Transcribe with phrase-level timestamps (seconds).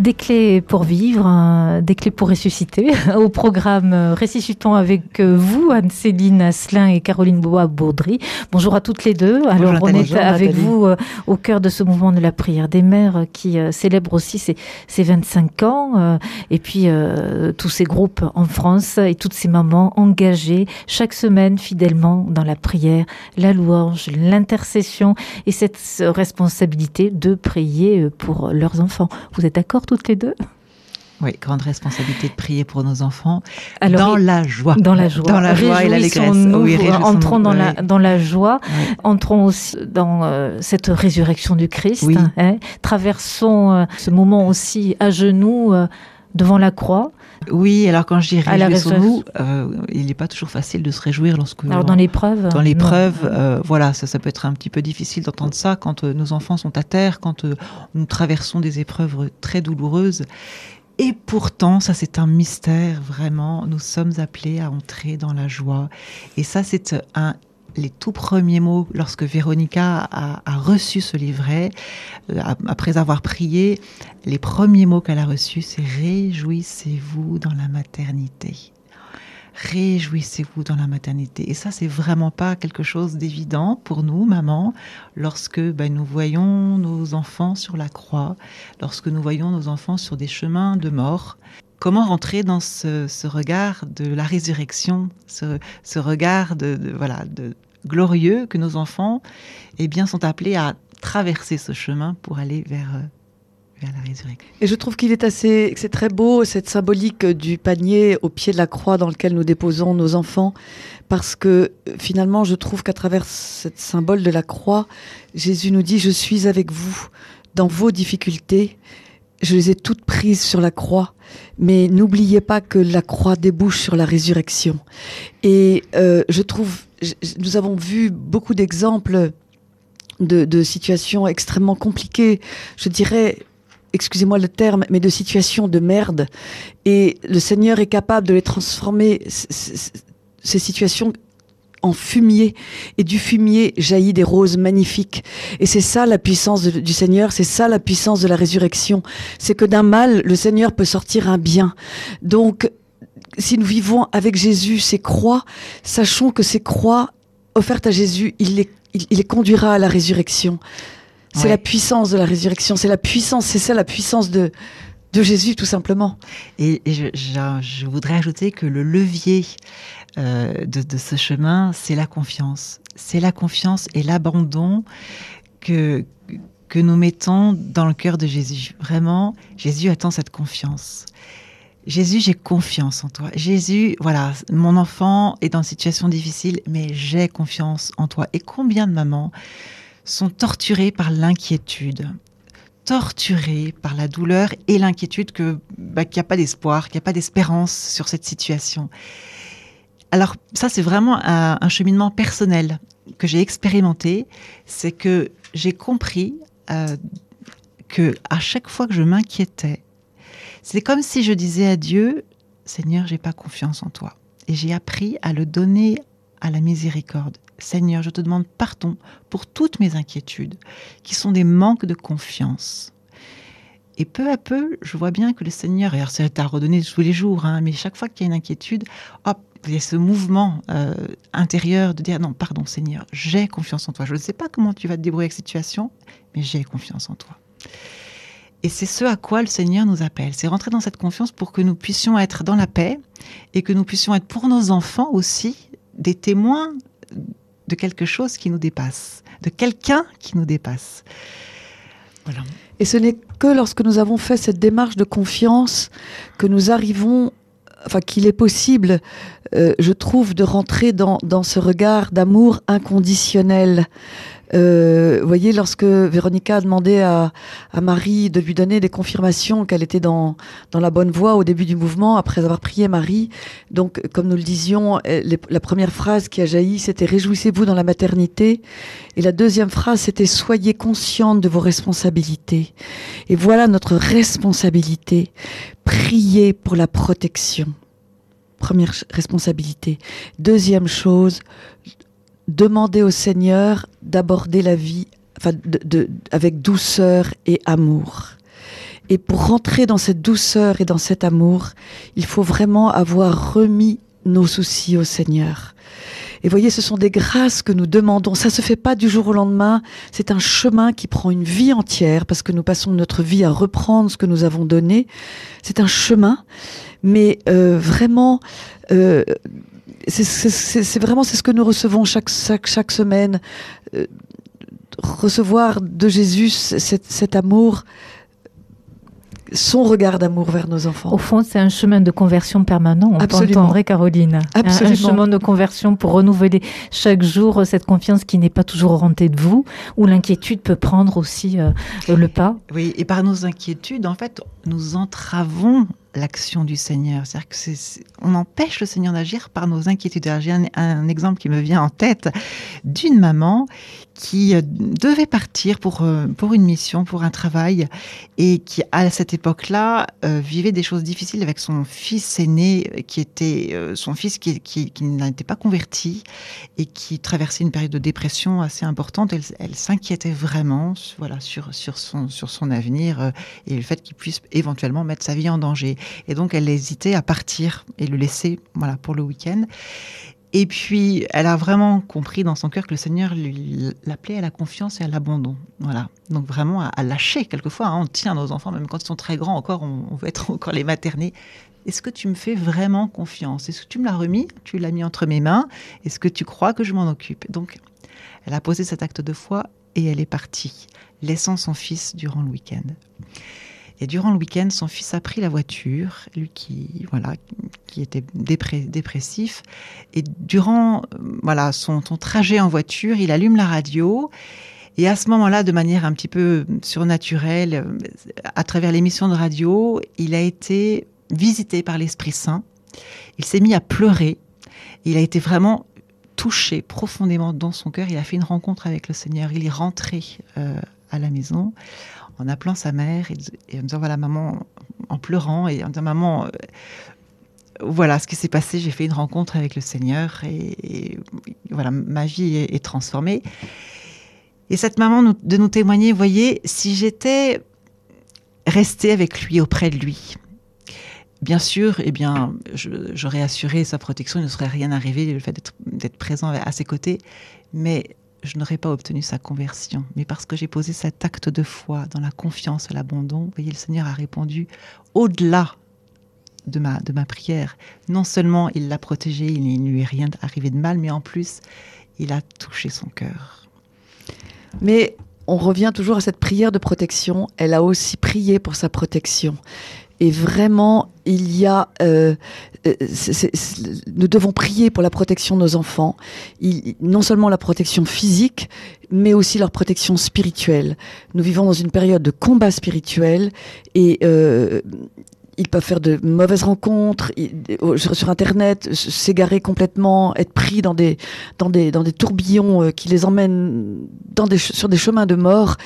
[0.00, 2.90] Des clés pour vivre, hein, des clés pour ressusciter.
[3.16, 8.18] Au programme euh, Ressuscitons avec euh, vous, Anne-Céline Asselin et Caroline Bois-Baudry.
[8.50, 9.46] Bonjour à toutes les deux.
[9.46, 10.96] Alors, on est avec vous euh,
[11.26, 14.56] au cœur de ce mouvement de la prière des mères qui célèbre aussi ses,
[15.02, 16.18] 25 ans.
[16.50, 16.86] et puis,
[17.58, 22.56] tous ces groupes en France et toutes ces mamans engagées chaque semaine fidèlement dans la
[22.56, 23.04] prière,
[23.36, 25.14] la louange, l'intercession
[25.44, 29.10] et cette responsabilité de prier pour leurs enfants.
[29.34, 30.34] Vous êtes d'accord toutes les deux
[31.20, 33.42] oui, grande responsabilité de prier pour nos enfants
[33.82, 34.74] dans la joie.
[34.78, 35.30] Dans la joie.
[35.30, 36.30] Dans la joie et l'allégresse.
[36.54, 38.58] Oui, entrons dans, la, dans la joie,
[39.04, 42.08] entrons aussi dans euh, cette résurrection du Christ,
[42.38, 42.56] hein.
[42.80, 45.88] traversons euh, ce moment aussi à genoux euh,
[46.34, 47.12] devant la croix.
[47.50, 49.24] Oui, alors quand je dis réjouissons-nous,
[49.88, 51.64] il n'est pas toujours facile de se réjouir lorsque...
[51.64, 55.54] Alors dans l'épreuve Dans l'épreuve, voilà, ça, ça peut être un petit peu difficile d'entendre
[55.54, 57.44] ça quand nos enfants sont à terre, quand
[57.94, 60.22] nous traversons des épreuves très douloureuses.
[60.98, 65.88] Et pourtant, ça c'est un mystère, vraiment, nous sommes appelés à entrer dans la joie.
[66.36, 67.34] Et ça c'est un
[67.76, 71.70] les tout premiers mots lorsque Véronica a, reçu ce livret,
[72.30, 73.80] euh, après avoir prié,
[74.24, 78.72] les premiers mots qu'elle a reçus, c'est Réjouissez-vous dans la maternité
[79.54, 81.50] réjouissez-vous dans la maternité.
[81.50, 84.74] Et ça, c'est vraiment pas quelque chose d'évident pour nous, maman,
[85.16, 88.36] lorsque ben, nous voyons nos enfants sur la croix,
[88.80, 91.36] lorsque nous voyons nos enfants sur des chemins de mort.
[91.80, 97.56] Comment rentrer dans ce, regard de la résurrection, ce, regard de, voilà de
[97.86, 99.22] glorieux que nos enfants,
[99.78, 103.00] eh bien, sont appelés à traverser ce chemin pour aller vers euh,
[104.60, 108.52] et je trouve qu'il est assez, c'est très beau cette symbolique du panier au pied
[108.52, 110.52] de la croix dans lequel nous déposons nos enfants,
[111.08, 114.86] parce que finalement, je trouve qu'à travers cette symbole de la croix,
[115.34, 117.08] Jésus nous dit je suis avec vous
[117.54, 118.76] dans vos difficultés.
[119.40, 121.14] Je les ai toutes prises sur la croix,
[121.58, 124.78] mais n'oubliez pas que la croix débouche sur la résurrection.
[125.42, 126.80] Et euh, je trouve,
[127.38, 129.30] nous avons vu beaucoup d'exemples
[130.20, 132.40] de, de, situations extrêmement compliquées.
[132.76, 133.38] Je dirais,
[133.92, 136.26] excusez-moi le terme, mais de situations de merde.
[136.84, 141.12] Et le Seigneur est capable de les transformer, ces situations
[141.82, 142.54] en fumier.
[142.98, 145.24] Et du fumier jaillit des roses magnifiques.
[145.58, 149.02] Et c'est ça la puissance du Seigneur c'est ça la puissance de la résurrection.
[149.38, 151.74] C'est que d'un mal le Seigneur peut sortir un bien.
[152.22, 152.70] Donc
[153.38, 155.44] si nous vivons avec Jésus ces croix
[155.82, 157.10] sachons que ces croix
[157.54, 160.58] offertes à Jésus il les, il les conduira à la résurrection.
[161.32, 164.50] C'est la puissance de la résurrection, c'est la puissance, c'est ça la puissance de,
[165.12, 166.18] de Jésus tout simplement.
[166.58, 169.46] Et, je, voudrais ajouter que le levier
[170.18, 172.80] euh, de, de, ce chemin, c'est la confiance.
[172.96, 174.84] C'est la confiance et l'abandon
[175.60, 176.04] que,
[176.68, 178.74] que nous mettons dans le cœur de Jésus.
[178.80, 181.06] Vraiment, Jésus attend cette confiance.
[181.86, 183.30] Jésus, j'ai confiance en toi.
[183.34, 188.26] Jésus, voilà, mon enfant est dans une situation difficile, mais j'ai confiance en toi.
[188.32, 189.32] Et combien de mamans
[190.04, 192.08] sont torturés par l'inquiétude,
[192.90, 197.02] torturés par la douleur et l'inquiétude que bah, qu'il n'y a pas d'espoir, qu'il n'y
[197.04, 198.90] a pas d'espérance sur cette situation.
[200.10, 202.80] Alors ça, c'est vraiment un, cheminement personnel
[203.16, 204.26] que j'ai expérimenté,
[204.66, 206.34] c'est que j'ai compris
[206.72, 206.96] euh,
[207.86, 209.84] que à chaque fois que je m'inquiétais,
[210.64, 212.24] c'est comme si je disais à Dieu,
[212.64, 214.16] Seigneur, j'ai pas confiance en toi.
[214.48, 216.02] Et j'ai appris à le donner
[216.40, 217.36] à la miséricorde.
[217.58, 218.96] Seigneur, je te demande pardon
[219.28, 220.56] pour toutes mes inquiétudes,
[221.02, 222.92] qui sont des manques de confiance.
[223.98, 227.02] Et peu à peu, je vois bien que le Seigneur, et c'est à redonner tous
[227.02, 228.84] les jours, hein, mais chaque fois qu'il y a une inquiétude,
[229.24, 230.94] hop, il y a ce mouvement euh,
[231.34, 234.06] intérieur de dire non, pardon Seigneur, j'ai confiance en toi.
[234.06, 235.90] Je ne sais pas comment tu vas te débrouiller avec cette situation,
[236.34, 237.36] mais j'ai confiance en toi.
[238.62, 240.34] Et c'est ce à quoi le Seigneur nous appelle.
[240.34, 243.00] C'est rentrer dans cette confiance pour que nous puissions être dans la paix
[243.54, 245.70] et que nous puissions être pour nos enfants aussi
[246.00, 246.72] des témoins
[247.68, 251.04] de quelque chose qui nous dépasse, de quelqu'un qui nous dépasse.
[252.78, 255.90] Et ce n'est que lorsque nous avons fait cette démarche de confiance
[256.38, 257.32] que nous arrivons,
[257.86, 259.00] enfin qu'il est possible,
[259.54, 263.86] euh, je trouve, de rentrer dans, ce regard d'amour inconditionnel
[264.52, 267.32] vous voyez, lorsque Véronica a demandé à,
[267.72, 270.36] à, Marie de lui donner des confirmations qu'elle était dans,
[270.70, 273.30] dans la bonne voie au début du mouvement, après avoir prié Marie,
[273.70, 277.84] donc comme nous le disions, la première phrase qui a jailli, c'était Réjouissez-vous dans la
[277.84, 278.62] maternité.
[279.16, 282.74] Et la deuxième phrase, c'était Soyez consciente de vos responsabilités.
[283.28, 285.32] Et voilà notre responsabilité.
[285.84, 287.66] Priez pour la protection
[288.60, 289.98] première responsabilité.
[290.38, 291.40] Deuxième chose,
[292.54, 295.06] demander au Seigneur d'aborder la vie
[295.38, 298.30] enfin, de, avec douceur et amour.
[299.08, 301.70] Et pour rentrer dans cette douceur et dans cet amour,
[302.14, 305.74] il faut vraiment avoir remis nos soucis au Seigneur.
[306.42, 308.34] Et voyez, ce sont des grâces que nous demandons.
[308.34, 309.82] Ça se fait pas du jour au lendemain.
[310.10, 313.50] C'est un chemin qui prend une vie entière parce que nous passons notre vie à
[313.50, 315.06] reprendre ce que nous avons donné.
[315.62, 316.38] C'est un chemin,
[317.02, 318.40] mais euh, vraiment,
[318.90, 319.22] euh,
[320.08, 323.40] c'est vraiment c'est ce que nous recevons chaque chaque, chaque semaine.
[323.94, 324.06] Euh,
[325.02, 327.84] recevoir de Jésus cet, cet amour
[329.52, 331.12] son regard d'amour vers nos enfants.
[331.12, 333.10] Au fond, c'est un chemin de conversion permanent.
[333.12, 333.66] On Absolument.
[333.66, 334.40] vrai, Caroline.
[334.54, 334.92] Absolument.
[334.92, 339.28] Un, chemin de conversion pour renouveler chaque jour cette confiance qui n'est pas toujours rentrée
[339.28, 339.64] de vous,
[339.96, 341.70] où l'inquiétude peut prendre aussi euh,
[342.08, 342.56] le pas.
[342.72, 347.26] Oui, et par nos inquiétudes, en fait, nous entravons l'action du Seigneur.
[347.26, 347.56] C'est-à-dire que
[348.22, 350.30] on empêche le Seigneur d'agir par nos inquiétudes.
[350.40, 352.28] J'ai un, exemple qui me vient en tête
[352.84, 353.66] d'une maman
[354.14, 357.88] qui euh, devait partir pour, euh, pour une mission, pour un travail,
[358.36, 363.20] et qui, à cette époque-là, euh, vivait des choses difficiles avec son fils aîné, qui
[363.20, 366.22] était son fils qui, qui, n'était pas converti
[366.76, 369.32] et qui traversait une période de dépression assez importante.
[369.32, 373.32] Elle, elle s'inquiétait vraiment voilà, sur, sur, son, sur son avenir
[373.66, 375.96] et le fait qu'il puisse éventuellement mettre sa vie en danger.
[376.28, 379.64] Et donc, elle hésitait à partir et le laisser voilà, pour le week-end.
[380.52, 383.34] Et puis, elle a vraiment compris dans son cœur que le Seigneur
[384.04, 385.56] l'appelait à la confiance et à l'abandon.
[385.78, 386.08] Voilà.
[386.28, 387.44] Donc, vraiment à, lâcher.
[387.44, 390.28] Quelquefois, hein, on tient nos enfants, même quand ils sont très grands encore, on, veut
[390.28, 391.32] être encore les materner.
[391.86, 393.68] Est-ce que tu me fais vraiment confiance?
[393.68, 394.48] Est-ce que tu me l'as remis?
[394.64, 395.68] Tu l'as mis entre mes mains?
[396.04, 397.50] Est-ce que tu crois que je m'en occupe?
[397.50, 397.78] Donc,
[398.44, 400.88] elle a posé cet acte de foi et elle est partie,
[401.22, 402.82] laissant son fils durant le week-end.
[404.00, 407.34] Et durant le week-end, son fils a pris la voiture, lui qui, voilà,
[407.86, 409.62] qui était dépressif.
[410.14, 411.02] Et durant
[411.42, 414.30] voilà, son, trajet en voiture, il allume la radio.
[414.96, 417.86] Et à ce moment-là, de manière un petit peu surnaturelle,
[418.54, 422.62] à travers l'émission de radio, il a été visité par l'Esprit Saint.
[423.38, 424.38] Il s'est mis à pleurer.
[425.04, 425.86] Il a été vraiment
[426.36, 428.08] touché profondément dans son cœur.
[428.08, 429.52] Il a fait une rencontre avec le Seigneur.
[429.52, 430.22] Il est rentré
[430.56, 430.80] euh,
[431.10, 431.74] à la maison
[432.40, 434.66] en appelant sa mère et, en disant voilà maman
[435.08, 436.48] en pleurant et en disant maman euh,
[437.82, 441.18] voilà ce qui s'est passé j'ai fait une rencontre avec le Seigneur et,
[441.70, 443.42] voilà ma vie est, transformée
[444.70, 447.62] et cette maman de nous témoigner voyez si j'étais
[448.66, 450.36] restée avec lui auprès de lui
[451.42, 455.72] Bien sûr, eh bien, j'aurais assuré sa protection, il ne serait rien arrivé, le fait
[455.86, 457.16] d'être présent à ses côtés.
[457.72, 458.04] Mais
[458.42, 462.06] je n'aurais pas obtenu sa conversion, mais parce que j'ai posé cet acte de foi
[462.06, 464.66] dans la confiance l'abandon, voyez, le Seigneur a répondu
[465.14, 465.74] au-delà
[466.66, 467.76] de ma, de ma prière.
[468.08, 471.20] Non seulement il l'a protégé, il ne lui est rien arrivé de mal, mais en
[471.20, 471.60] plus,
[472.18, 473.68] il a touché son cœur.
[474.80, 475.16] Mais
[475.46, 477.48] on revient toujours à cette prière de protection.
[477.56, 479.56] Elle a aussi prié pour sa protection.
[480.20, 482.34] Et vraiment, il y a, euh,
[482.86, 482.94] euh,
[484.14, 486.16] nous devons prier pour la protection de nos enfants,
[487.00, 488.68] non seulement la protection physique,
[489.10, 490.96] mais aussi leur protection spirituelle.
[491.34, 493.50] Nous vivons dans une période de combat spirituel
[493.94, 494.82] et euh,
[495.60, 497.32] ils peuvent faire de mauvaises rencontres
[497.96, 501.18] sur, Internet, s'égarer complètement, être pris dans des,
[501.58, 503.98] dans des, dans des tourbillons euh, qui les emmènent
[504.34, 505.76] dans des, sur des chemins de mort.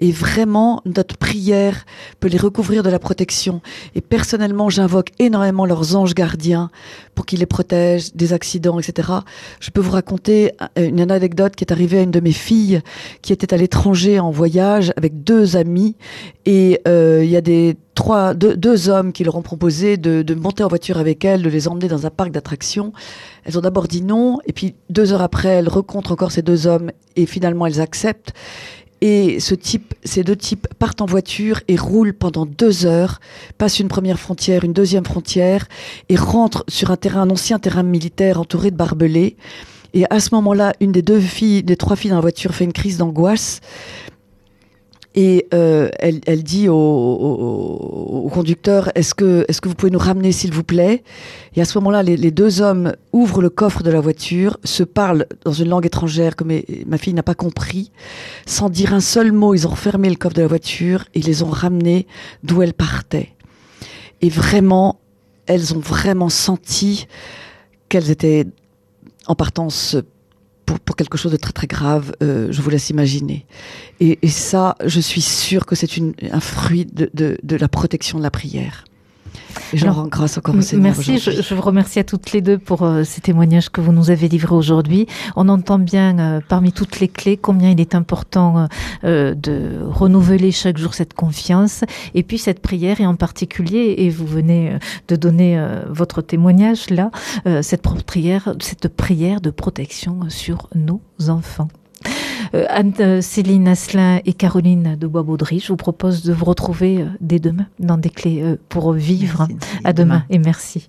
[0.00, 1.86] Et vraiment, notre prière
[2.20, 3.62] peut les recouvrir de la protection.
[3.94, 6.70] Et personnellement, j'invoque énormément leurs anges gardiens
[7.14, 9.08] pour qu'ils les protègent des accidents, etc.
[9.60, 12.82] Je peux vous raconter une anecdote qui est arrivée à une de mes filles
[13.22, 15.96] qui était à l'étranger en voyage avec deux amis.
[16.44, 20.64] Et euh, il y a des trois, deux, hommes qui leur ont proposé de, monter
[20.64, 22.92] en voiture avec elles, de les emmener dans un parc d'attractions.
[23.44, 26.66] Elles ont d'abord dit non, et puis deux heures après, elles rencontrent encore ces deux
[26.66, 28.32] hommes, et finalement elles acceptent.
[29.00, 33.20] Et ce type, ces deux types partent en voiture et roulent pendant deux heures,
[33.58, 35.66] passent une première frontière, une deuxième frontière,
[36.08, 39.36] et rentrent sur un terrain, un ancien terrain militaire entouré de barbelés.
[39.92, 42.64] Et à ce moment-là, une des deux filles, des trois filles dans la voiture fait
[42.64, 43.60] une crise d'angoisse.
[45.14, 51.02] Et euh, elle, dit au, conducteur Est-ce que, vous pouvez nous ramener, s'il vous plaît?
[51.54, 55.26] Et à ce moment-là, les, deux hommes ouvrent le coffre de la voiture, se parlent
[55.44, 56.44] dans une langue étrangère que
[56.86, 57.90] ma fille n'a pas compris.
[58.46, 61.42] Sans dire un seul mot, ils ont refermé le coffre de la voiture et les
[61.42, 62.06] ont ramenés
[62.42, 63.34] d'où elles partaient.
[64.22, 64.98] Et vraiment,
[65.46, 67.06] elles ont vraiment senti
[67.90, 68.46] qu'elles étaient
[69.26, 69.96] en partance
[70.80, 73.46] pour, quelque chose de très très grave, euh, je vous laisse imaginer.
[74.00, 75.88] Et, ça, je suis sûre que c'est
[76.30, 78.84] un fruit de, de la protection de la prière.
[79.72, 80.84] Et je rends grâce encore au Seigneur.
[80.84, 84.10] Merci, je, vous remercie à toutes les deux pour euh, ces témoignages que vous nous
[84.10, 85.06] avez livrés aujourd'hui.
[85.36, 88.68] On entend bien euh, parmi toutes les clés combien il est important
[89.04, 91.84] euh, de renouveler chaque jour cette confiance
[92.14, 94.76] et puis cette prière et en particulier, et vous venez
[95.08, 97.10] de donner votre témoignage là,
[97.62, 101.68] cette prière, cette prière de protection sur nos enfants.
[102.54, 107.38] Euh, Anne-Céline Asselin et Caroline de Bois-Baudry, je vous propose de vous retrouver euh, dès
[107.38, 109.48] demain dans des clés euh, pour vivre.
[109.84, 110.88] à demain et merci.